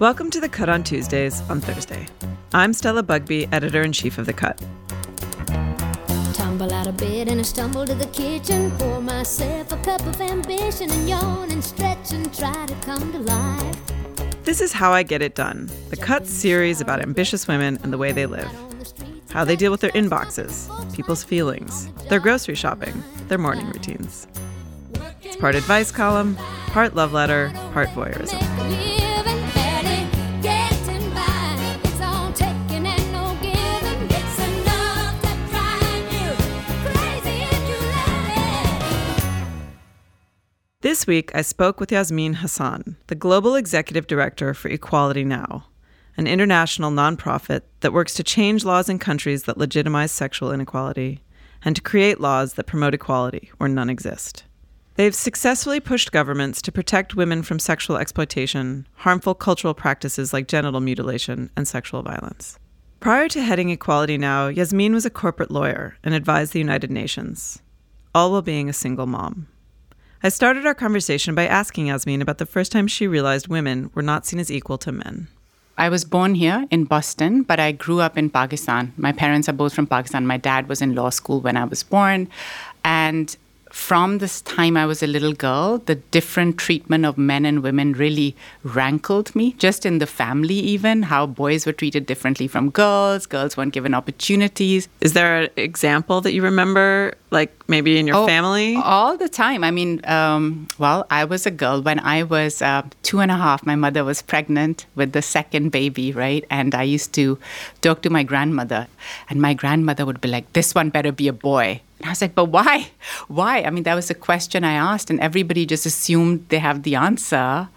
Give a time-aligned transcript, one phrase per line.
[0.00, 2.06] Welcome to The Cut on Tuesdays on Thursday.
[2.54, 4.56] I'm Stella Bugbee, editor in chief of The Cut.
[6.34, 8.70] Tumble out of bed and I stumble to the kitchen.
[8.78, 13.18] Pour myself a cup of ambition and yawn and stretch and try to come to
[13.18, 14.44] life.
[14.44, 17.98] This is How I Get It Done, the Cut series about ambitious women and the
[17.98, 18.48] way they live.
[19.30, 24.28] How they deal with their inboxes, people's feelings, their grocery shopping, their morning routines.
[25.22, 26.36] It's part advice column,
[26.68, 28.87] part love letter, part voyeurism.
[40.98, 45.66] This week, I spoke with Yasmeen Hassan, the Global Executive Director for Equality Now,
[46.16, 51.22] an international nonprofit that works to change laws in countries that legitimize sexual inequality
[51.64, 54.42] and to create laws that promote equality where none exist.
[54.96, 60.80] They've successfully pushed governments to protect women from sexual exploitation, harmful cultural practices like genital
[60.80, 62.58] mutilation, and sexual violence.
[62.98, 67.62] Prior to heading Equality Now, Yasmeen was a corporate lawyer and advised the United Nations,
[68.16, 69.46] all while being a single mom.
[70.20, 74.02] I started our conversation by asking Yasmeen about the first time she realized women were
[74.02, 75.28] not seen as equal to men.
[75.76, 78.92] I was born here in Boston, but I grew up in Pakistan.
[78.96, 80.26] My parents are both from Pakistan.
[80.26, 82.28] My dad was in law school when I was born.
[82.82, 83.36] And
[83.70, 87.92] from this time I was a little girl, the different treatment of men and women
[87.92, 93.26] really rankled me, just in the family, even how boys were treated differently from girls,
[93.26, 94.88] girls weren't given opportunities.
[95.00, 98.76] Is there an example that you remember, like maybe in your Oh, family?
[98.76, 99.64] All the time.
[99.64, 101.82] I mean, um, well, I was a girl.
[101.82, 105.70] When I was uh, two and a half, my mother was pregnant with the second
[105.70, 106.44] baby, right?
[106.50, 107.38] And I used to
[107.80, 108.86] talk to my grandmother,
[109.28, 111.80] and my grandmother would be like, This one better be a boy.
[111.98, 112.90] And I was like, But why?
[113.28, 113.62] Why?
[113.62, 116.94] I mean, that was a question I asked, and everybody just assumed they have the
[116.94, 117.68] answer.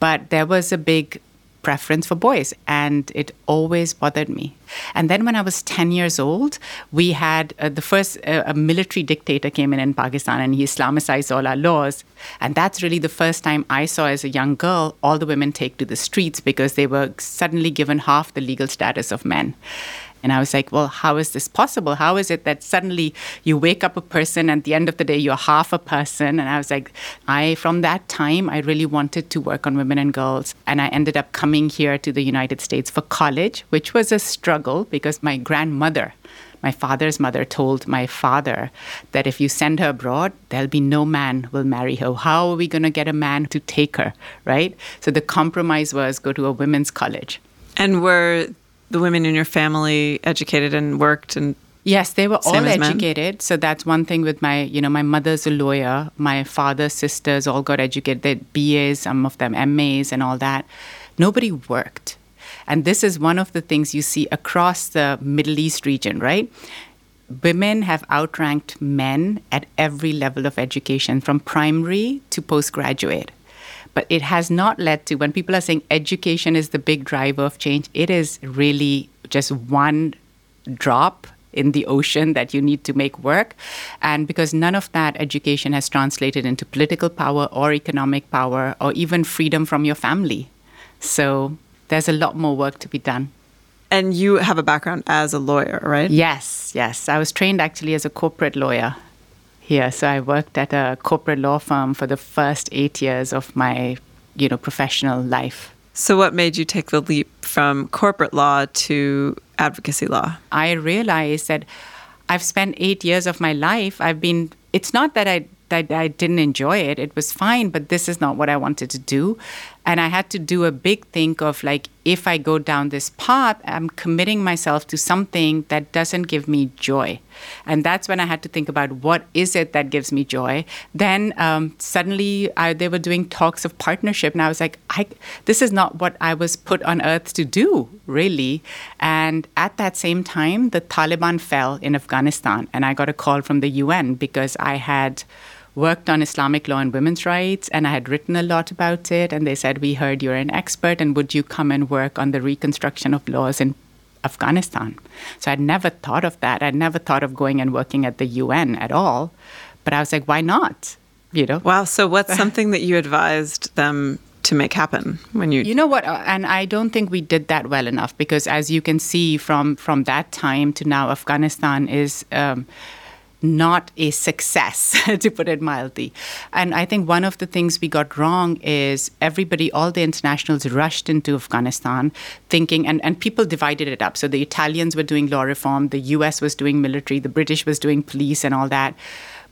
[0.00, 1.20] But there was a big
[1.62, 4.54] preference for boys and it always bothered me
[4.94, 6.58] and then when i was 10 years old
[6.90, 10.64] we had uh, the first uh, a military dictator came in in pakistan and he
[10.64, 12.04] islamicized all our laws
[12.40, 15.52] and that's really the first time i saw as a young girl all the women
[15.52, 19.54] take to the streets because they were suddenly given half the legal status of men
[20.22, 21.96] and I was like, well, how is this possible?
[21.96, 24.96] How is it that suddenly you wake up a person and at the end of
[24.96, 26.38] the day you're half a person?
[26.38, 26.92] And I was like,
[27.26, 30.54] I, from that time, I really wanted to work on women and girls.
[30.66, 34.18] And I ended up coming here to the United States for college, which was a
[34.18, 36.14] struggle because my grandmother,
[36.62, 38.70] my father's mother told my father
[39.10, 42.14] that if you send her abroad, there'll be no man will marry her.
[42.14, 44.76] How are we going to get a man to take her, right?
[45.00, 47.40] So the compromise was go to a women's college.
[47.76, 48.48] and were
[48.92, 51.54] the women in your family educated and worked and
[51.84, 52.90] Yes, they were Same all as men?
[52.92, 53.42] educated.
[53.42, 56.10] So that's one thing with my, you know, my mother's a lawyer.
[56.16, 58.22] My father's sisters all got educated.
[58.22, 60.64] They had BAs, some of them MAs and all that.
[61.18, 62.16] Nobody worked.
[62.68, 66.50] And this is one of the things you see across the Middle East region, right?
[67.42, 73.32] Women have outranked men at every level of education, from primary to postgraduate.
[73.94, 77.42] But it has not led to, when people are saying education is the big driver
[77.42, 80.14] of change, it is really just one
[80.74, 83.54] drop in the ocean that you need to make work.
[84.00, 88.92] And because none of that education has translated into political power or economic power or
[88.92, 90.48] even freedom from your family.
[91.00, 93.28] So there's a lot more work to be done.
[93.92, 96.10] and you have a background as a lawyer, right?
[96.10, 97.08] Yes, yes.
[97.10, 98.96] I was trained actually as a corporate lawyer
[99.62, 99.90] here.
[99.90, 103.96] So I worked at a corporate law firm for the first eight years of my,
[104.36, 105.74] you know, professional life.
[105.94, 110.36] So what made you take the leap from corporate law to advocacy law?
[110.50, 111.64] I realized that
[112.28, 114.00] I've spent eight years of my life.
[114.00, 114.52] I've been.
[114.72, 116.98] It's not that I that I didn't enjoy it.
[116.98, 119.38] It was fine, but this is not what I wanted to do.
[119.84, 123.10] And I had to do a big think of like, if I go down this
[123.10, 127.20] path, I'm committing myself to something that doesn't give me joy.
[127.66, 130.64] And that's when I had to think about what is it that gives me joy.
[130.94, 135.06] Then um, suddenly I, they were doing talks of partnership, and I was like, I,
[135.44, 138.62] this is not what I was put on earth to do, really.
[139.00, 143.42] And at that same time, the Taliban fell in Afghanistan, and I got a call
[143.42, 145.24] from the UN because I had
[145.74, 149.32] worked on Islamic law and women's rights, and I had written a lot about it.
[149.32, 152.30] And they said, We heard you're an expert, and would you come and work on
[152.32, 153.74] the reconstruction of laws in
[154.24, 154.98] Afghanistan?
[155.40, 156.62] So I'd never thought of that.
[156.62, 159.32] I'd never thought of going and working at the UN at all.
[159.84, 160.96] But I was like, Why not?
[161.32, 161.58] You know?
[161.64, 161.84] Wow.
[161.84, 165.62] So, what's something that you advised them to make happen when you?
[165.62, 166.04] You know what?
[166.04, 169.38] uh, And I don't think we did that well enough because, as you can see
[169.38, 172.26] from from that time to now, Afghanistan is.
[172.30, 172.66] Um,
[173.42, 176.12] not a success, to put it mildly.
[176.52, 180.66] And I think one of the things we got wrong is everybody, all the internationals
[180.66, 182.12] rushed into Afghanistan
[182.48, 184.16] thinking, and, and people divided it up.
[184.16, 187.78] So the Italians were doing law reform, the US was doing military, the British was
[187.78, 188.94] doing police and all that.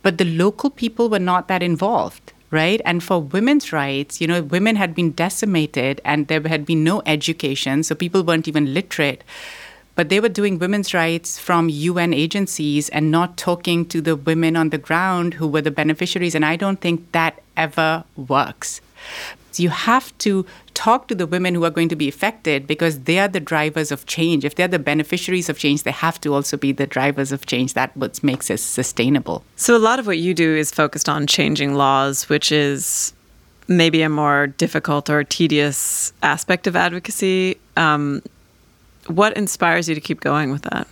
[0.03, 2.81] But the local people were not that involved right?
[2.85, 7.03] And for women's rights, you know, women had been decimated and there had been no
[7.07, 9.23] education, so people weren't even literate.
[9.95, 14.57] But they were doing women's rights from UN agencies and not talking to the women
[14.57, 16.35] on the ground who were the beneficiaries.
[16.35, 18.81] And I don't think that ever works.
[19.57, 23.19] You have to talk to the women who are going to be affected because they
[23.19, 24.45] are the drivers of change.
[24.45, 27.75] If they're the beneficiaries of change, they have to also be the drivers of change.
[27.75, 29.45] That's what makes it sustainable.
[29.57, 33.13] So, a lot of what you do is focused on changing laws, which is
[33.69, 37.59] maybe a more difficult or tedious aspect of advocacy.
[37.77, 38.23] Um,
[39.11, 40.87] what inspires you to keep going with that?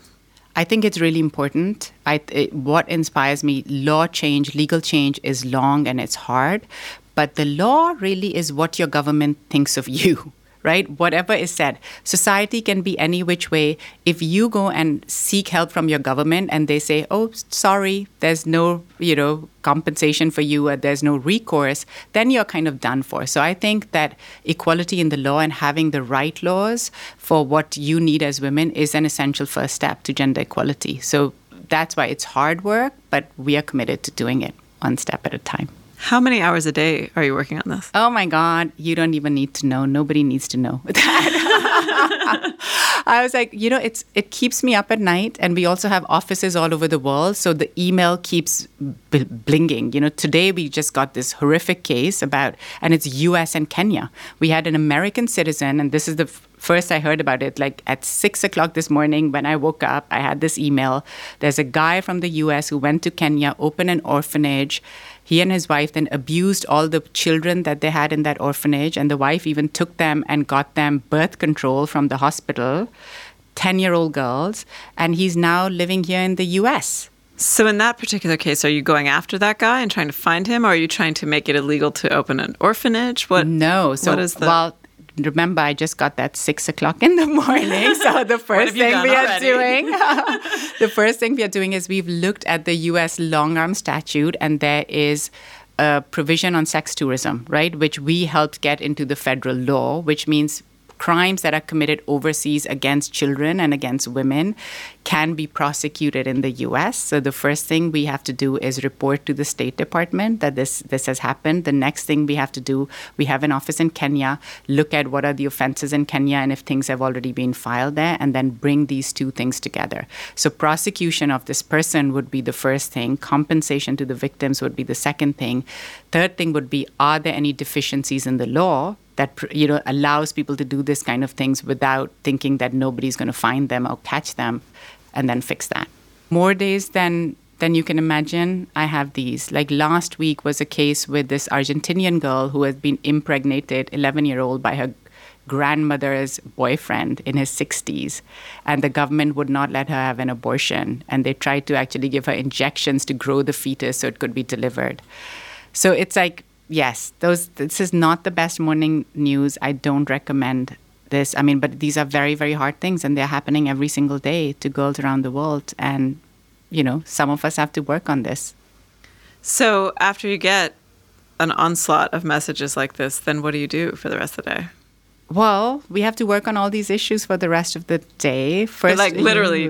[0.57, 1.93] I think it's really important.
[2.05, 6.67] I, it, what inspires me, law change, legal change is long and it's hard,
[7.15, 10.33] but the law really is what your government thinks of you,
[10.63, 10.89] right?
[10.99, 11.79] Whatever is said.
[12.05, 13.79] Society can be any which way.
[14.05, 18.47] If you go and seek help from your government and they say, oh, sorry, there's
[18.47, 23.03] no, you know, compensation for you or there's no recourse, then you're kind of done
[23.03, 23.27] for.
[23.27, 27.77] So I think that equality in the law and having the right laws for what
[27.77, 30.99] you need as women is an essential first step to gender equality.
[31.01, 31.33] So
[31.69, 35.35] that's why it's hard work, but we are committed to doing it one step at
[35.35, 35.69] a time.
[35.99, 37.91] How many hours a day are you working on this?
[37.95, 39.85] Oh my God, you don't even need to know.
[39.85, 42.55] Nobody needs to know that.
[43.07, 45.89] I was like, you know, it's it keeps me up at night, and we also
[45.89, 48.67] have offices all over the world, so the email keeps
[49.11, 49.95] b- blinging.
[49.95, 53.55] You know, today we just got this horrific case about, and it's U.S.
[53.55, 54.11] and Kenya.
[54.41, 57.59] We had an American citizen, and this is the f- first I heard about it,
[57.59, 61.05] like at six o'clock this morning when I woke up, I had this email.
[61.41, 64.83] There's a guy from the US who went to Kenya, opened an orphanage.
[65.29, 68.97] He and his wife then abused all the children that they had in that orphanage,
[68.97, 72.89] and the wife even took them and got them birth control from the hospital,
[73.55, 74.65] 10 year old girls,
[74.97, 77.11] and he's now living here in the US.
[77.37, 80.47] So, in that particular case, are you going after that guy and trying to find
[80.47, 83.29] him, or are you trying to make it illegal to open an orphanage?
[83.29, 83.47] What?
[83.47, 83.97] No.
[83.97, 84.47] So, what is the?
[84.47, 84.78] well,
[85.27, 87.95] remember, I just got that six o'clock in the morning.
[87.95, 89.87] So the first thing we are doing,
[90.79, 93.19] the first thing we are doing is we've looked at the U.S.
[93.19, 95.31] long arm statute, and there is
[95.79, 100.27] a provision on sex tourism, right, which we helped get into the federal law, which
[100.27, 100.63] means
[100.99, 104.55] crimes that are committed overseas against children and against women
[105.05, 106.99] can be prosecuted in the US.
[106.99, 110.55] So the first thing we have to do is report to the State Department that
[110.55, 111.65] this this has happened.
[111.65, 115.09] The next thing we have to do, we have an office in Kenya, look at
[115.09, 118.35] what are the offenses in Kenya and if things have already been filed there and
[118.35, 120.07] then bring these two things together.
[120.35, 124.77] So prosecution of this person would be the first thing, compensation to the victims would
[124.77, 125.65] be the second thing.
[126.13, 130.33] Third thing would be are there any deficiencies in the law that you know allows
[130.33, 133.87] people to do this kind of things without thinking that nobody's going to find them
[133.87, 134.63] or catch them
[135.13, 135.89] and then fix that.
[136.31, 139.51] More days than than you can imagine i have these.
[139.51, 144.25] Like last week was a case with this argentinian girl who has been impregnated 11
[144.25, 144.95] year old by her
[145.49, 148.21] grandmother's boyfriend in his 60s
[148.67, 151.03] and the government would not let her have an abortion.
[151.09, 154.35] And they tried to actually give her injections to grow the fetus so it could
[154.35, 155.03] be delivered.
[155.73, 159.59] So it's like yes, those this is not the best morning news.
[159.63, 160.77] I don't recommend
[161.11, 161.35] this.
[161.37, 164.53] I mean, but these are very very hard things and they're happening every single day
[164.55, 166.21] to girls around the world and
[166.71, 168.55] you know, some of us have to work on this.
[169.41, 170.75] so, after you get
[171.41, 174.45] an onslaught of messages like this, then what do you do for the rest of
[174.45, 174.67] the day?
[175.31, 178.65] Well, we have to work on all these issues for the rest of the day.
[178.65, 179.69] First, like literally,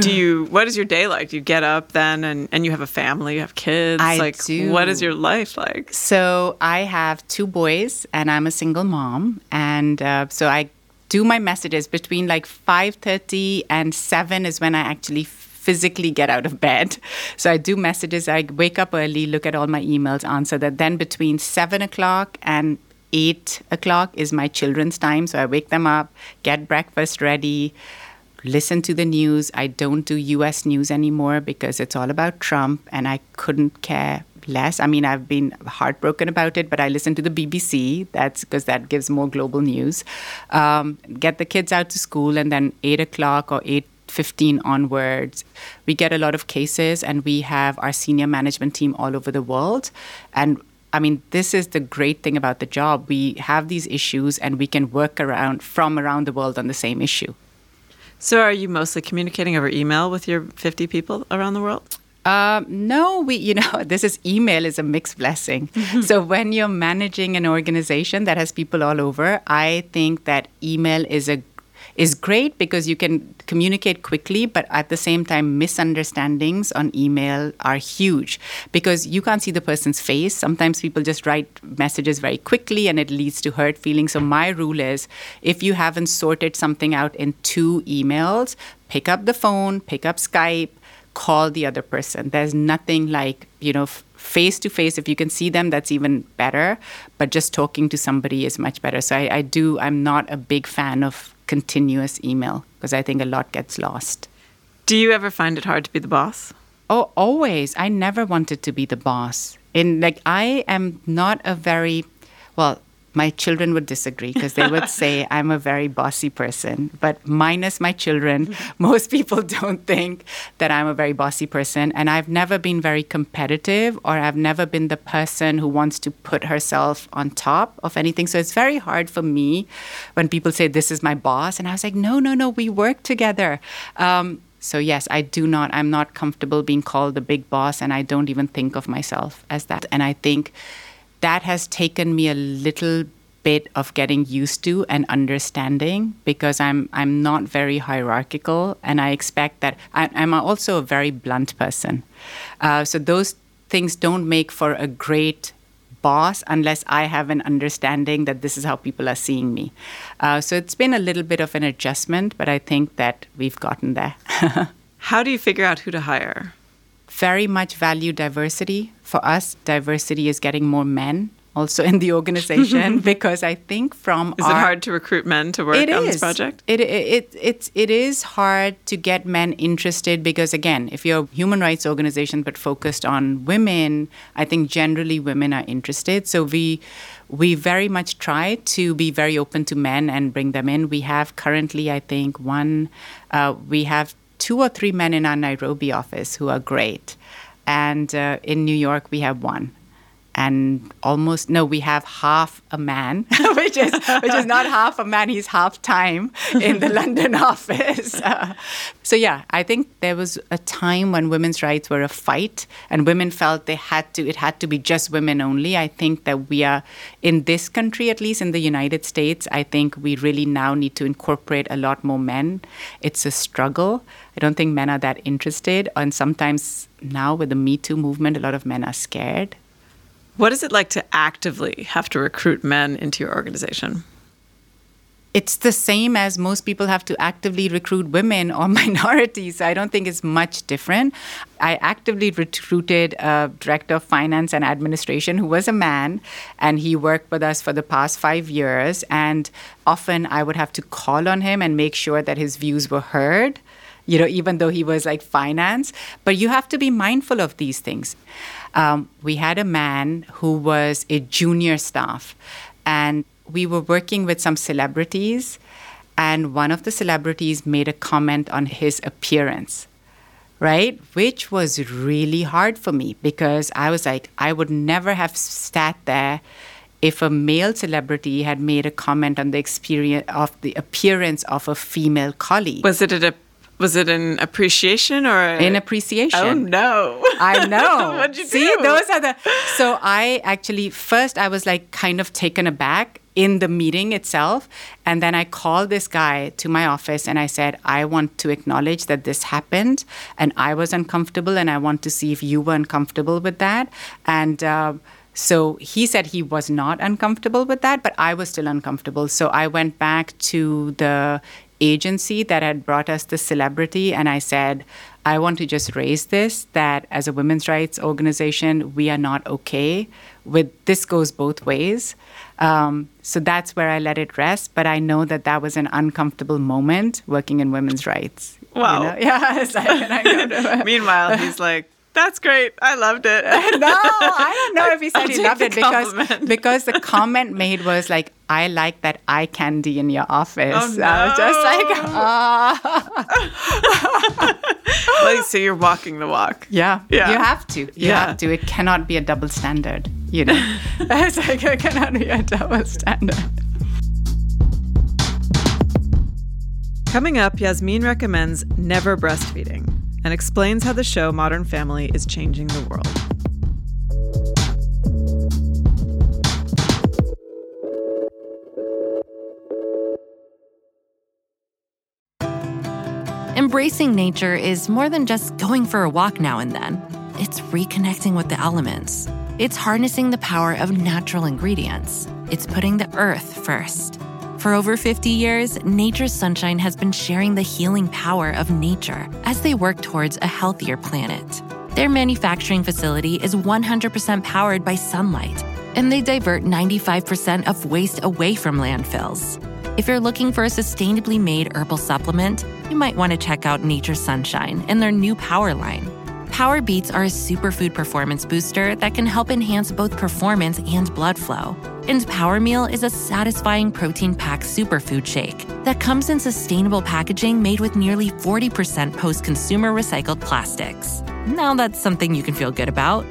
[0.00, 0.46] do you?
[0.46, 1.28] What is your day like?
[1.28, 4.02] Do you get up then, and and you have a family, you have kids.
[4.02, 4.72] I like, do.
[4.72, 5.92] what is your life like?
[5.92, 10.70] So I have two boys, and I'm a single mom, and uh, so I
[11.10, 16.30] do my messages between like five thirty and seven is when I actually physically get
[16.30, 16.96] out of bed.
[17.36, 18.26] So I do messages.
[18.26, 20.78] I wake up early, look at all my emails, answer that.
[20.78, 22.78] Then between seven o'clock and
[23.12, 25.26] eight o'clock is my children's time.
[25.26, 26.12] So I wake them up,
[26.42, 27.74] get breakfast ready,
[28.44, 29.50] listen to the news.
[29.54, 34.24] I don't do US news anymore because it's all about Trump and I couldn't care
[34.46, 34.80] less.
[34.80, 38.06] I mean, I've been heartbroken about it, but I listen to the BBC.
[38.12, 40.04] That's because that gives more global news.
[40.50, 45.44] Um, get the kids out to school and then eight o'clock or eight 15 onwards.
[45.86, 49.30] We get a lot of cases, and we have our senior management team all over
[49.30, 49.90] the world.
[50.32, 50.60] And
[50.92, 53.08] I mean, this is the great thing about the job.
[53.08, 56.74] We have these issues, and we can work around from around the world on the
[56.74, 57.34] same issue.
[58.18, 61.98] So, are you mostly communicating over email with your 50 people around the world?
[62.24, 65.68] Um, no, we, you know, this is email is a mixed blessing.
[66.02, 71.04] so when you're managing an organization that has people all over, I think that email
[71.08, 71.42] is a
[71.98, 77.52] is great because you can communicate quickly, but at the same time, misunderstandings on email
[77.60, 78.38] are huge
[78.70, 80.32] because you can't see the person's face.
[80.32, 84.12] Sometimes people just write messages very quickly and it leads to hurt feelings.
[84.12, 85.08] So, my rule is
[85.42, 88.54] if you haven't sorted something out in two emails,
[88.88, 90.70] pick up the phone, pick up Skype,
[91.14, 92.30] call the other person.
[92.30, 94.98] There's nothing like, you know, face to face.
[94.98, 96.78] If you can see them, that's even better.
[97.18, 99.00] But just talking to somebody is much better.
[99.00, 103.20] So I, I do, I'm not a big fan of continuous email because I think
[103.20, 104.28] a lot gets lost.
[104.86, 106.52] Do you ever find it hard to be the boss?
[106.88, 107.74] Oh, always.
[107.76, 109.58] I never wanted to be the boss.
[109.74, 112.04] In like, I am not a very,
[112.56, 112.80] well,
[113.18, 116.90] my children would disagree because they would say I'm a very bossy person.
[117.00, 120.24] But minus my children, most people don't think
[120.58, 121.90] that I'm a very bossy person.
[121.98, 126.10] And I've never been very competitive or I've never been the person who wants to
[126.30, 128.28] put herself on top of anything.
[128.28, 129.66] So it's very hard for me
[130.14, 131.58] when people say, This is my boss.
[131.58, 133.60] And I was like, No, no, no, we work together.
[133.96, 135.70] Um, so yes, I do not.
[135.72, 139.44] I'm not comfortable being called the big boss, and I don't even think of myself
[139.48, 139.86] as that.
[139.92, 140.52] And I think
[141.20, 143.04] that has taken me a little
[143.42, 149.10] bit of getting used to and understanding because I'm I'm not very hierarchical, and I
[149.10, 152.02] expect that I, I'm also a very blunt person.
[152.60, 153.36] Uh, so those
[153.68, 155.52] things don't make for a great
[156.02, 159.72] boss unless I have an understanding that this is how people are seeing me.
[160.20, 163.58] Uh, so it's been a little bit of an adjustment, but I think that we've
[163.58, 164.14] gotten there.
[164.98, 166.54] How do you figure out who to hire?
[167.18, 168.92] Very much value diversity.
[169.02, 174.34] For us, diversity is getting more men also in the organization because I think from
[174.38, 176.20] Is our, it hard to recruit men to work on this is.
[176.20, 176.62] project?
[176.68, 181.24] It, it, it, it's, it is hard to get men interested because, again, if you're
[181.24, 186.28] a human rights organization but focused on women, I think generally women are interested.
[186.28, 186.80] So we,
[187.28, 190.88] we very much try to be very open to men and bring them in.
[190.88, 192.88] We have currently, I think, one,
[193.32, 197.16] uh, we have two or three men in our Nairobi office who are great.
[197.66, 199.74] And uh, in New York, we have one
[200.38, 203.26] and almost no we have half a man
[203.56, 203.92] which is
[204.22, 206.30] which is not half a man he's half time
[206.60, 208.20] in the london office.
[209.08, 213.06] So yeah i think there was a time when women's rights were a fight and
[213.06, 215.76] women felt they had to it had to be just women only.
[215.76, 216.82] I think that we are
[217.22, 220.94] in this country at least in the united states i think we really now need
[220.96, 222.60] to incorporate a lot more men.
[223.00, 224.02] It's a struggle.
[224.36, 225.88] I don't think men are that interested.
[225.96, 229.56] And sometimes now with the me too movement a lot of men are scared
[230.38, 234.04] What is it like to actively have to recruit men into your organization?
[235.34, 239.60] it's the same as most people have to actively recruit women or minorities.
[239.60, 241.14] I don't think it's much different.
[241.60, 246.20] I actively recruited a director of finance and administration who was a man,
[246.58, 249.04] and he worked with us for the past five years.
[249.10, 249.48] And
[249.86, 253.00] often I would have to call on him and make sure that his views were
[253.00, 253.60] heard.
[254.08, 255.92] You know, even though he was like finance,
[256.24, 258.16] but you have to be mindful of these things.
[258.72, 262.34] Um, we had a man who was a junior staff,
[262.86, 265.58] and we were working with some celebrities,
[266.16, 269.86] and one of the celebrities made a comment on his appearance,
[270.58, 270.98] right?
[271.12, 275.96] Which was really hard for me because I was like, I would never have sat
[276.06, 276.40] there
[277.02, 281.68] if a male celebrity had made a comment on the experience of the appearance of
[281.68, 282.82] a female colleague.
[282.82, 283.34] Was it a
[283.78, 286.40] was it an appreciation or a, in appreciation.
[286.40, 287.22] Oh no!
[287.40, 288.16] I know.
[288.18, 288.82] What'd you See, do?
[288.82, 289.36] those are the.
[289.76, 293.20] So I actually first I was like kind of taken aback.
[293.38, 294.68] in the meeting itself.
[295.06, 298.50] And then I called this guy to my office and I said, I want to
[298.50, 300.04] acknowledge that this happened
[300.38, 303.92] and I was uncomfortable and I want to see if you were uncomfortable with that.
[304.26, 304.94] And uh,
[305.34, 309.28] so he said he was not uncomfortable with that, but I was still uncomfortable.
[309.28, 311.40] So I went back to the
[311.80, 314.84] agency that had brought us the celebrity and I said,
[315.24, 319.46] I want to just raise this that as a women's rights organization, we are not
[319.46, 320.08] okay
[320.44, 322.14] with this goes both ways.
[322.58, 324.74] Um, so that's where I let it rest.
[324.74, 328.58] But I know that that was an uncomfortable moment working in women's rights.
[328.74, 329.02] you Wow.
[329.02, 329.16] know?
[329.20, 329.66] Yeah.
[329.74, 330.46] Like, and I go
[330.78, 332.72] to- Meanwhile, he's like, "That's great.
[332.82, 333.44] I loved it."
[333.86, 333.94] no,
[334.46, 336.48] I don't know if he said I'll he loved it because compliment.
[336.48, 341.02] because the comment made was like, "I like that eye candy in your office." Oh,
[341.02, 342.10] I was just like, no.
[342.10, 342.72] ah,
[345.24, 346.66] like, so you're walking the walk.
[346.70, 347.30] yeah, Yeah.
[347.30, 348.26] you have to, you Yeah.
[348.26, 348.52] have to.
[348.52, 350.58] It cannot be a double standard, you know.
[351.00, 353.38] it's like it cannot be a double standard.
[357.06, 359.97] Coming up, Yasmeen recommends never breastfeeding
[360.28, 363.08] and explains how the show Modern Family is changing the world.
[373.56, 377.02] Embracing nature is more than just going for a walk now and then.
[377.38, 379.28] It's reconnecting with the elements.
[379.58, 382.28] It's harnessing the power of natural ingredients.
[382.50, 384.20] It's putting the earth first.
[384.58, 389.60] For over 50 years, Nature's Sunshine has been sharing the healing power of nature as
[389.60, 391.62] they work towards a healthier planet.
[391.94, 395.62] Their manufacturing facility is 100% powered by sunlight,
[395.94, 399.62] and they divert 95% of waste away from landfills.
[399.96, 403.84] If you're looking for a sustainably made herbal supplement, you might want to check out
[403.84, 406.10] Nature's Sunshine and their new Power line.
[406.50, 411.38] Power Beats are a superfood performance booster that can help enhance both performance and blood
[411.38, 411.76] flow.
[412.08, 417.62] And Power Meal is a satisfying protein packed superfood shake that comes in sustainable packaging
[417.62, 421.22] made with nearly 40% post consumer recycled plastics.
[421.46, 423.26] Now that's something you can feel good about.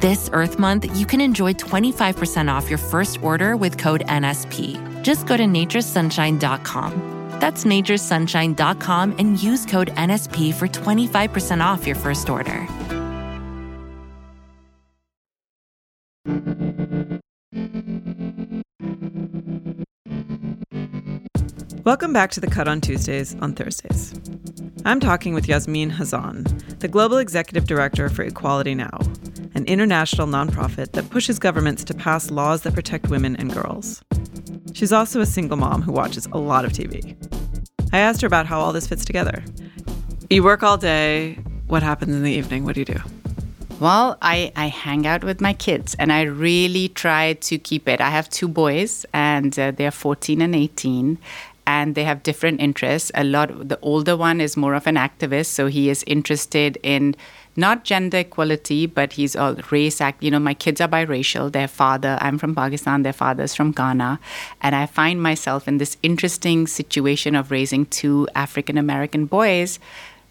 [0.00, 5.02] This Earth Month, you can enjoy 25% off your first order with code NSP.
[5.02, 7.15] Just go to naturesunshine.com.
[7.40, 12.66] That's naturesunshine.com and use code NSP for 25% off your first order.
[21.86, 24.12] Welcome back to the Cut on Tuesdays on Thursdays.
[24.84, 26.42] I'm talking with Yasmeen Hassan,
[26.80, 28.98] the Global Executive Director for Equality Now,
[29.54, 34.02] an international nonprofit that pushes governments to pass laws that protect women and girls.
[34.74, 37.16] She's also a single mom who watches a lot of TV.
[37.96, 39.42] I asked her about how all this fits together.
[40.28, 41.38] You work all day.
[41.66, 42.66] What happens in the evening?
[42.66, 43.00] What do you do?
[43.80, 48.02] Well, I, I hang out with my kids and I really try to keep it.
[48.02, 51.16] I have two boys and uh, they're 14 and 18
[51.66, 53.10] and they have different interests.
[53.14, 57.16] A lot the older one is more of an activist, so he is interested in
[57.56, 60.22] not gender equality, but he's all race act.
[60.22, 61.50] You know, my kids are biracial.
[61.50, 64.20] Their father, I'm from Pakistan, their father's from Ghana.
[64.60, 69.78] And I find myself in this interesting situation of raising two African American boys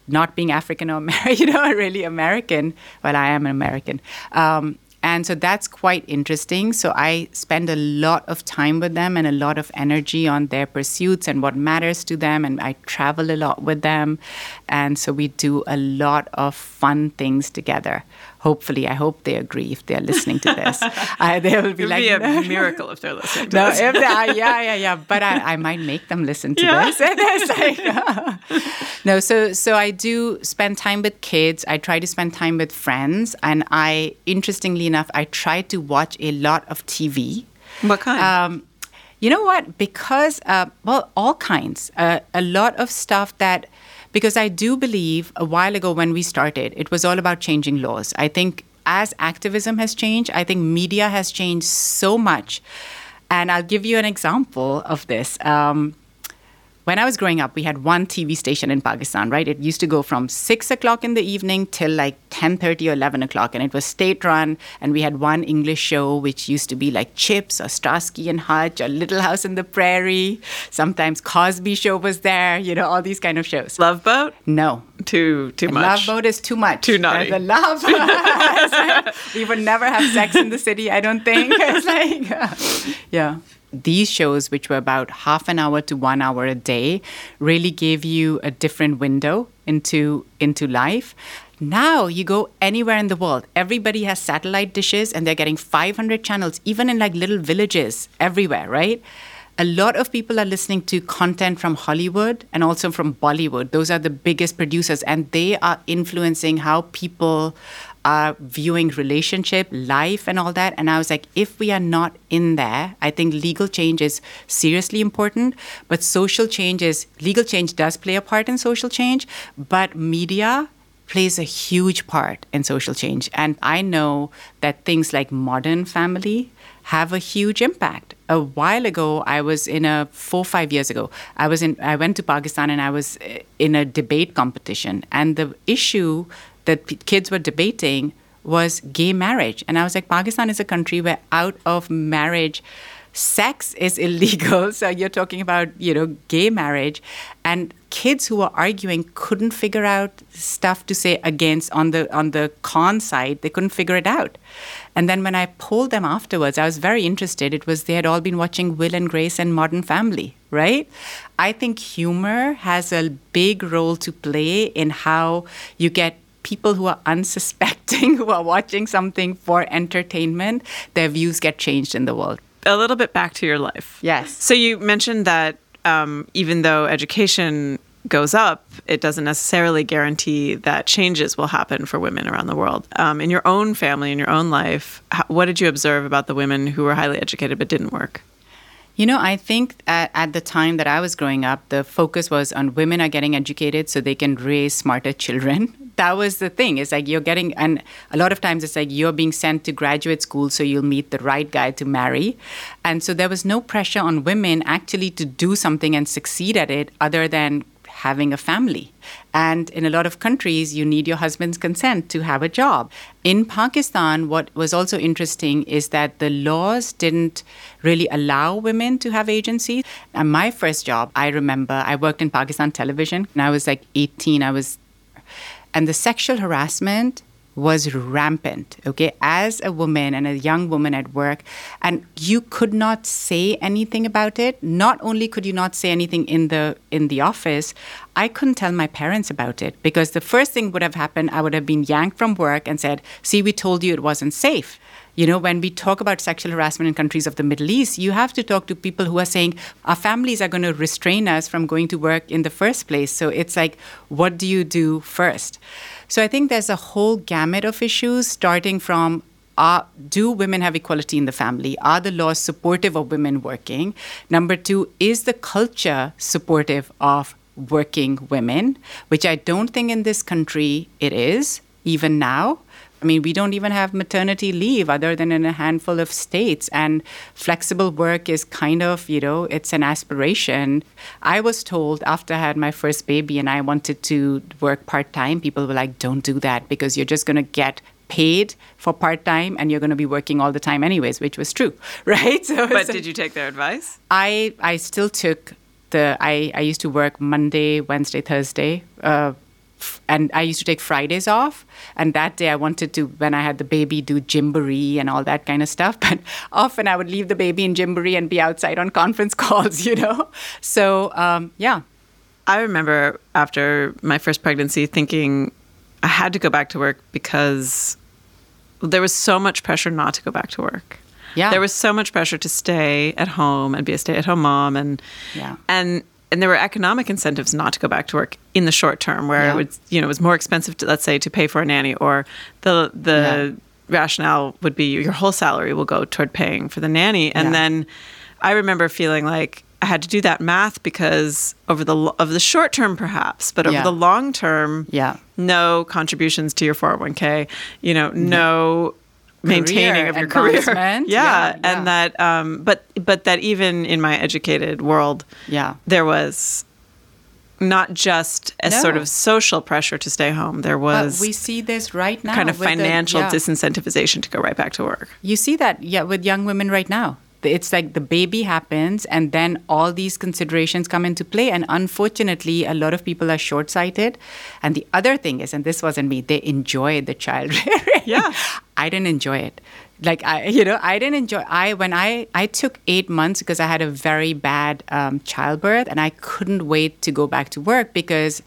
[0.08, 2.74] not being African or American, you know, really American.
[3.02, 4.00] Well, I am an American.
[4.32, 4.78] Um,
[5.10, 6.72] and so that's quite interesting.
[6.72, 10.48] So I spend a lot of time with them and a lot of energy on
[10.48, 12.44] their pursuits and what matters to them.
[12.44, 14.18] And I travel a lot with them.
[14.68, 18.02] And so we do a lot of fun things together.
[18.46, 20.78] Hopefully, I hope they agree if they're listening to this.
[21.28, 23.70] I, they will be It'd like, be a "No." miracle if they're listening to No,
[23.70, 23.80] this.
[23.80, 24.96] if they, are, yeah, yeah, yeah.
[24.96, 26.84] But I, I might make them listen to Yeah.
[26.84, 27.00] this.
[27.00, 27.78] And it's like,
[29.04, 31.64] no, so so I do spend time with kids.
[31.68, 36.16] I try to spend time with friends, and I, interestingly enough, I try to watch
[36.20, 37.44] a lot of TV.
[37.82, 38.20] What kind?
[38.20, 38.66] Um,
[39.20, 39.78] you know what?
[39.78, 41.90] Because, uh, well, all kinds.
[41.96, 43.66] Uh, a lot of stuff that,
[44.12, 47.80] because I do believe a while ago when we started, it was all about changing
[47.80, 48.12] laws.
[48.16, 52.62] I think as activism has changed, I think media has changed so much.
[53.30, 55.38] And I'll give you an example of this.
[55.44, 55.94] Um,
[56.86, 59.48] when I was growing up, we had one TV station in Pakistan, right?
[59.48, 62.92] It used to go from six o'clock in the evening till like ten thirty or
[62.92, 64.56] eleven o'clock, and it was state-run.
[64.80, 68.38] And we had one English show which used to be like CHiPs or Starsky and
[68.38, 70.40] Hutch or Little House in the Prairie.
[70.70, 72.56] Sometimes Cosby Show was there.
[72.60, 73.80] You know, all these kind of shows.
[73.80, 74.34] Love Boat?
[74.46, 75.82] No, Too too much.
[75.82, 76.82] Love Boat is too much.
[76.82, 77.30] Too naughty.
[77.30, 77.82] The love.
[79.34, 81.52] we would never have sex in the city, I don't think.
[81.68, 83.38] It's like, yeah.
[83.82, 87.02] These shows, which were about half an hour to one hour a day,
[87.38, 91.14] really gave you a different window into into life.
[91.58, 96.22] Now you go anywhere in the world, everybody has satellite dishes and they're getting 500
[96.22, 99.02] channels, even in like little villages everywhere, right?
[99.58, 103.70] A lot of people are listening to content from Hollywood and also from Bollywood.
[103.70, 107.56] Those are the biggest producers, and they are influencing how people
[108.06, 110.74] are viewing relationship, life, and all that.
[110.78, 114.20] And I was like, if we are not in there, I think legal change is
[114.46, 115.56] seriously important.
[115.88, 119.26] But social change is legal change does play a part in social change,
[119.58, 120.68] but media
[121.08, 123.28] plays a huge part in social change.
[123.34, 126.50] And I know that things like Modern Family
[126.94, 128.14] have a huge impact.
[128.28, 131.10] A while ago, I was in a four five years ago.
[131.36, 131.76] I was in.
[131.82, 136.26] I went to Pakistan and I was eh, in a debate competition, and the issue
[136.66, 138.12] that kids were debating
[138.44, 142.62] was gay marriage, and I was like, Pakistan is a country where out of marriage
[143.16, 144.72] sex is illegal.
[144.72, 147.02] So you're talking about you know gay marriage.
[147.44, 152.30] And kids who were arguing couldn't figure out stuff to say against on the on
[152.32, 153.40] the con side.
[153.42, 154.38] They couldn't figure it out.
[154.94, 157.54] And then when i polled them afterwards i was very interested.
[157.54, 160.88] It was they had all been watching will and grace and modern family right?
[161.38, 165.44] I think humor has a big role to play in how
[165.76, 170.62] you get people who are unsuspecting who are watching something for entertainment
[170.94, 173.98] their views get changed in the world A little bit back to your life.
[174.02, 174.30] Yes.
[174.30, 177.78] So you mentioned that um, even though education
[178.08, 182.86] goes up, it doesn't necessarily guarantee that changes will happen for women around the world.
[182.96, 186.26] Um, in your own family, in your own life, how, what did you observe about
[186.26, 188.22] the women who were highly educated but didn't work?
[188.96, 192.30] You know, I think at, at the time that I was growing up, the focus
[192.30, 195.74] was on women are getting educated so they can raise smarter children.
[195.96, 196.78] That was the thing.
[196.78, 199.72] It's like you're getting, and a lot of times it's like you're being sent to
[199.72, 202.36] graduate school so you'll meet the right guy to marry.
[202.84, 206.70] And so there was no pressure on women actually to do something and succeed at
[206.70, 207.64] it other than
[208.06, 208.92] having a family.
[209.32, 212.90] And in a lot of countries, you need your husband's consent to have a job.
[213.24, 217.42] In Pakistan, what was also interesting is that the laws didn't
[217.82, 219.84] really allow women to have agency.
[220.12, 223.82] And my first job, I remember, I worked in Pakistan television and I was like
[223.94, 224.42] 18.
[224.42, 224.78] I was,
[225.76, 227.22] and the sexual harassment
[227.54, 229.12] was rampant okay?
[229.20, 231.42] As a woman and a young woman at work
[231.82, 234.62] and you could not say anything about it.
[234.62, 237.74] Not only could you not say anything in the in the office
[238.16, 241.40] i couldn't tell my parents about it because the first thing would have happened i
[241.42, 244.78] would have been yanked from work and said see we told you it wasn't safe
[245.16, 248.12] you know, when we talk about sexual harassment in countries of the Middle East, you
[248.12, 249.54] have to talk to people who are saying
[249.86, 253.10] our families are going to restrain us from going to work in the first place.
[253.10, 255.58] So it's like, what do you do first?
[256.08, 259.22] So I think there's a whole gamut of issues starting from
[259.58, 261.78] are, do women have equality in the family?
[261.78, 263.94] Are the laws supportive of women working?
[264.28, 268.76] Number two, is the culture supportive of working women?
[269.08, 272.58] Which I don't think in this country it is, even now.
[273.02, 276.68] I mean, we don't even have maternity leave other than in a handful of states.
[276.68, 277.02] And
[277.34, 280.82] flexible work is kind of, you know, it's an aspiration.
[281.22, 285.12] I was told after I had my first baby and I wanted to work part
[285.12, 288.92] time, people were like, don't do that because you're just going to get paid for
[288.92, 291.72] part time and you're going to be working all the time anyways, which was true,
[292.04, 292.46] right?
[292.46, 293.98] So, But so did you take their advice?
[294.10, 295.52] I I still took
[295.90, 298.84] the I I used to work Monday, Wednesday, Thursday.
[299.02, 299.32] Uh,
[300.08, 301.64] and I used to take Fridays off.
[301.96, 305.24] And that day I wanted to, when I had the baby, do gymboree and all
[305.24, 305.98] that kind of stuff.
[306.08, 306.18] But
[306.52, 309.96] often I would leave the baby in gymboree and be outside on conference calls, you
[309.96, 310.28] know?
[310.60, 311.80] So, um, yeah.
[312.46, 315.50] I remember after my first pregnancy thinking
[316.02, 317.96] I had to go back to work because
[318.80, 320.98] there was so much pressure not to go back to work.
[321.34, 321.50] Yeah.
[321.50, 325.02] There was so much pressure to stay at home and be a stay-at-home mom and
[325.34, 325.56] Yeah.
[325.68, 328.98] and and there were economic incentives not to go back to work in the short
[329.00, 329.52] term where Yeah.
[329.52, 331.64] it would you know it was more expensive to let's say to pay for a
[331.64, 332.26] nanny or
[332.62, 333.56] the the
[333.88, 337.52] rationale would be your whole salary will go toward paying for the nanny and Yeah.
[337.52, 337.86] then
[338.42, 342.40] I remember feeling like I had to do that math because over the of the
[342.40, 343.82] short term perhaps but over Yeah.
[343.84, 345.16] the long term Yeah.
[345.36, 347.46] no contributions to your 401k
[347.82, 348.94] you know no
[349.42, 351.58] maintaining of your career yeah, Yeah, yeah.
[351.62, 355.74] and that um but but that even in my educated world Yeah.
[355.86, 356.64] there was
[357.58, 358.80] not just a No.
[358.82, 362.34] sort of social pressure to stay home there But was we see this right now.
[362.34, 363.30] kind of with the- financial yeah.
[363.30, 366.88] disincentivization to go right back to work You see that, yeah, with young women right
[366.90, 367.16] now.
[367.46, 371.50] It's like the baby happens, and then all these considerations come into play.
[371.50, 374.18] And unfortunately, a lot of people are short sighted.
[374.62, 378.02] And the other thing is, and this wasn't me, they enjoy the child rearing.
[378.04, 378.32] Yeah.
[378.76, 379.60] I didn't enjoy it.
[380.02, 381.42] Like I, you know, I didn't enjoy.
[381.48, 385.88] I when I I took eight months because I had a very bad um, childbirth,
[385.88, 388.42] and I couldn't wait to go back to work because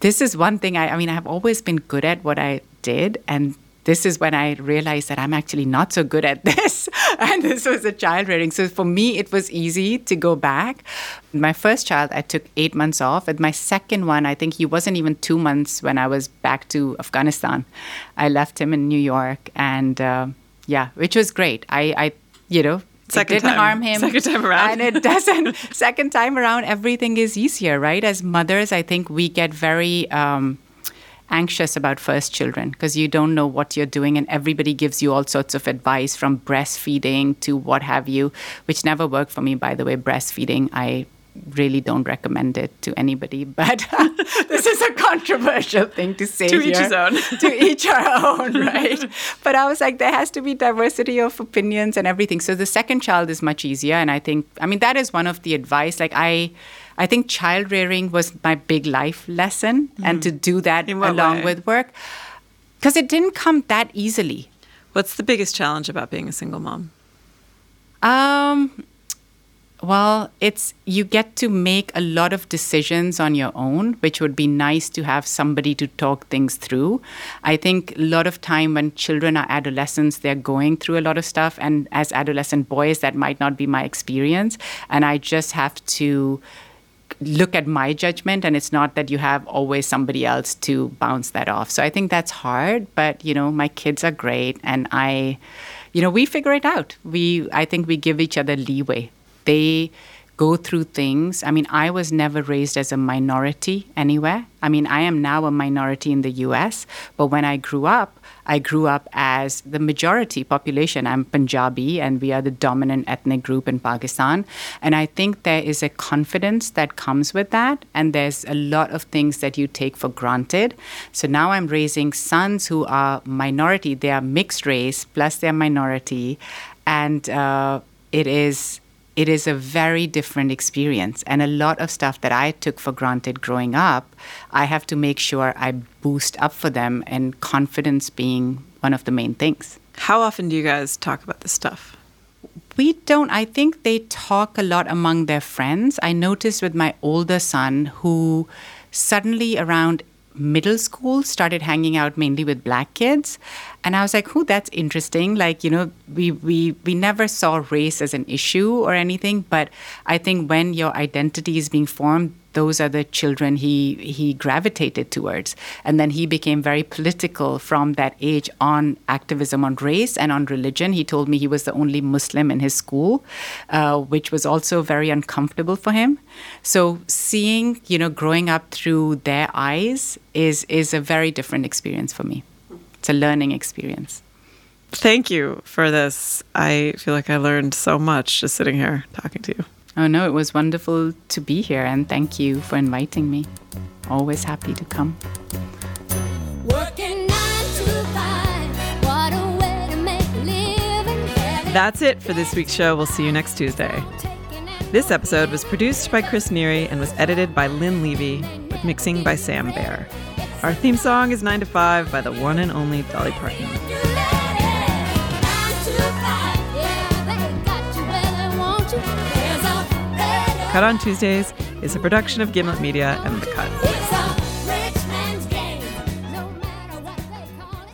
[0.00, 3.22] this is one thing I, I mean, I've always been good at what I did.
[3.26, 6.88] And this is when I realized that I'm actually not so good at this.
[7.18, 8.50] and this was a child rearing.
[8.50, 10.82] So for me, it was easy to go back.
[11.32, 13.28] My first child, I took eight months off.
[13.28, 16.68] And my second one, I think he wasn't even two months when I was back
[16.70, 17.64] to Afghanistan.
[18.16, 19.50] I left him in New York.
[19.54, 20.26] And uh,
[20.66, 21.64] yeah, which was great.
[21.68, 22.12] I, I
[22.48, 23.58] you know, Second it didn't time.
[23.58, 24.00] harm him.
[24.00, 24.70] Second time around.
[24.80, 25.54] And it doesn't.
[25.72, 28.02] second time around, everything is easier, right?
[28.02, 30.58] As mothers, I think we get very um,
[31.30, 35.12] anxious about first children because you don't know what you're doing, and everybody gives you
[35.12, 38.32] all sorts of advice from breastfeeding to what have you,
[38.66, 39.96] which never worked for me, by the way.
[39.96, 41.06] Breastfeeding, I
[41.50, 43.86] really don't recommend it to anybody, but
[44.48, 46.48] this is a controversial thing to say.
[46.48, 47.16] To each his own.
[47.40, 49.04] to each our own, right?
[49.42, 52.40] But I was like, there has to be diversity of opinions and everything.
[52.40, 55.26] So the second child is much easier, and I think, I mean, that is one
[55.26, 56.00] of the advice.
[56.00, 56.50] Like I,
[56.98, 61.44] I think child rearing was my big life lesson, and to do that along way?
[61.44, 61.92] with work,
[62.78, 64.50] because it didn't come that easily.
[64.92, 66.90] What's the biggest challenge about being a single mom?
[68.02, 68.84] Um,
[69.86, 74.34] well, it's you get to make a lot of decisions on your own, which would
[74.34, 77.00] be nice to have somebody to talk things through.
[77.44, 81.18] I think a lot of time when children are adolescents, they're going through a lot
[81.18, 84.58] of stuff, and as adolescent boys, that might not be my experience,
[84.90, 86.40] and I just have to
[87.20, 91.30] look at my judgment and it's not that you have always somebody else to bounce
[91.30, 91.70] that off.
[91.70, 95.38] So i think that's hard but you know my kids are great and i
[95.92, 96.96] you know we figure it out.
[97.04, 99.10] We i think we give each other leeway
[99.46, 99.90] they
[100.36, 104.86] go through things i mean i was never raised as a minority anywhere i mean
[104.86, 108.86] i am now a minority in the us but when i grew up I grew
[108.86, 111.06] up as the majority population.
[111.06, 114.44] I'm Punjabi, and we are the dominant ethnic group in Pakistan.
[114.80, 118.90] And I think there is a confidence that comes with that, and there's a lot
[118.90, 120.74] of things that you take for granted.
[121.12, 123.94] So now I'm raising sons who are minority.
[123.94, 126.38] They are mixed race, plus they're minority,
[126.86, 127.80] and uh,
[128.12, 128.80] it is
[129.16, 131.22] it is a very different experience.
[131.26, 134.14] And a lot of stuff that I took for granted growing up,
[134.50, 139.04] I have to make sure I boost up for them, and confidence being one of
[139.04, 139.80] the main things.
[139.96, 141.96] How often do you guys talk about this stuff?
[142.76, 145.98] We don't, I think they talk a lot among their friends.
[146.02, 148.46] I noticed with my older son, who
[148.90, 150.02] suddenly around
[150.34, 153.38] middle school started hanging out mainly with black kids
[153.86, 155.34] and i was like oh that's interesting.
[155.36, 159.70] Like you know we we we never saw race as an issue or anything but
[160.06, 165.10] i think when your identity is being formed those are the children he he gravitated
[165.10, 165.54] towards.
[165.84, 170.46] And then he became very political from that age on activism on race and on
[170.46, 170.94] religion.
[170.94, 173.22] He told me he was the only muslim in his school
[173.68, 176.18] uh, which was also very uncomfortable for him.
[176.62, 182.12] So seeing you know growing up through their eyes is is a very different experience
[182.20, 182.42] for me
[183.06, 184.22] it's a learning experience
[184.92, 186.44] Thank you for this.
[186.54, 189.64] I feel like I learned so much just sitting here talking to you.
[189.96, 193.44] oh no it was wonderful to be here and thank you for inviting me
[194.10, 195.16] always happy to come
[196.64, 199.04] Working nine to five.
[199.04, 201.72] What a way to make a living.
[201.72, 202.96] That's it for this week's show.
[202.96, 204.02] We'll see you next Tuesday.
[204.90, 208.40] This episode was produced by Chris Neary and was edited by Lynn Levy,
[208.70, 210.08] with mixing by Sam Bair.
[210.66, 213.68] Our theme song is 9 to 5 by the one and only Dolly Parton.
[220.72, 223.70] Cut on Tuesdays is a production of Gimlet Media and The Cut.
[223.84, 224.26] It's a
[224.66, 225.84] rich man's game,
[226.32, 227.86] no matter what they call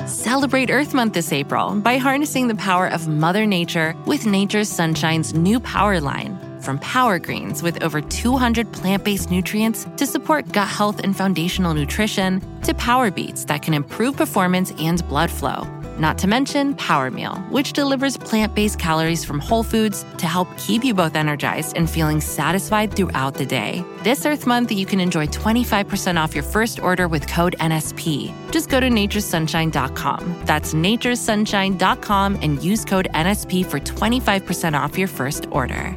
[0.00, 0.08] it.
[0.08, 5.34] Celebrate Earth Month this April by harnessing the power of Mother Nature with Nature's Sunshine's
[5.34, 6.47] new power line.
[6.68, 11.72] From Power Greens with over 200 plant based nutrients to support gut health and foundational
[11.72, 15.66] nutrition, to Power Beats that can improve performance and blood flow.
[15.98, 20.54] Not to mention Power Meal, which delivers plant based calories from whole foods to help
[20.58, 23.82] keep you both energized and feeling satisfied throughout the day.
[24.02, 28.30] This Earth Month, you can enjoy 25% off your first order with code NSP.
[28.50, 30.42] Just go to naturesunshine.com.
[30.44, 35.96] That's naturesunshine.com and use code NSP for 25% off your first order.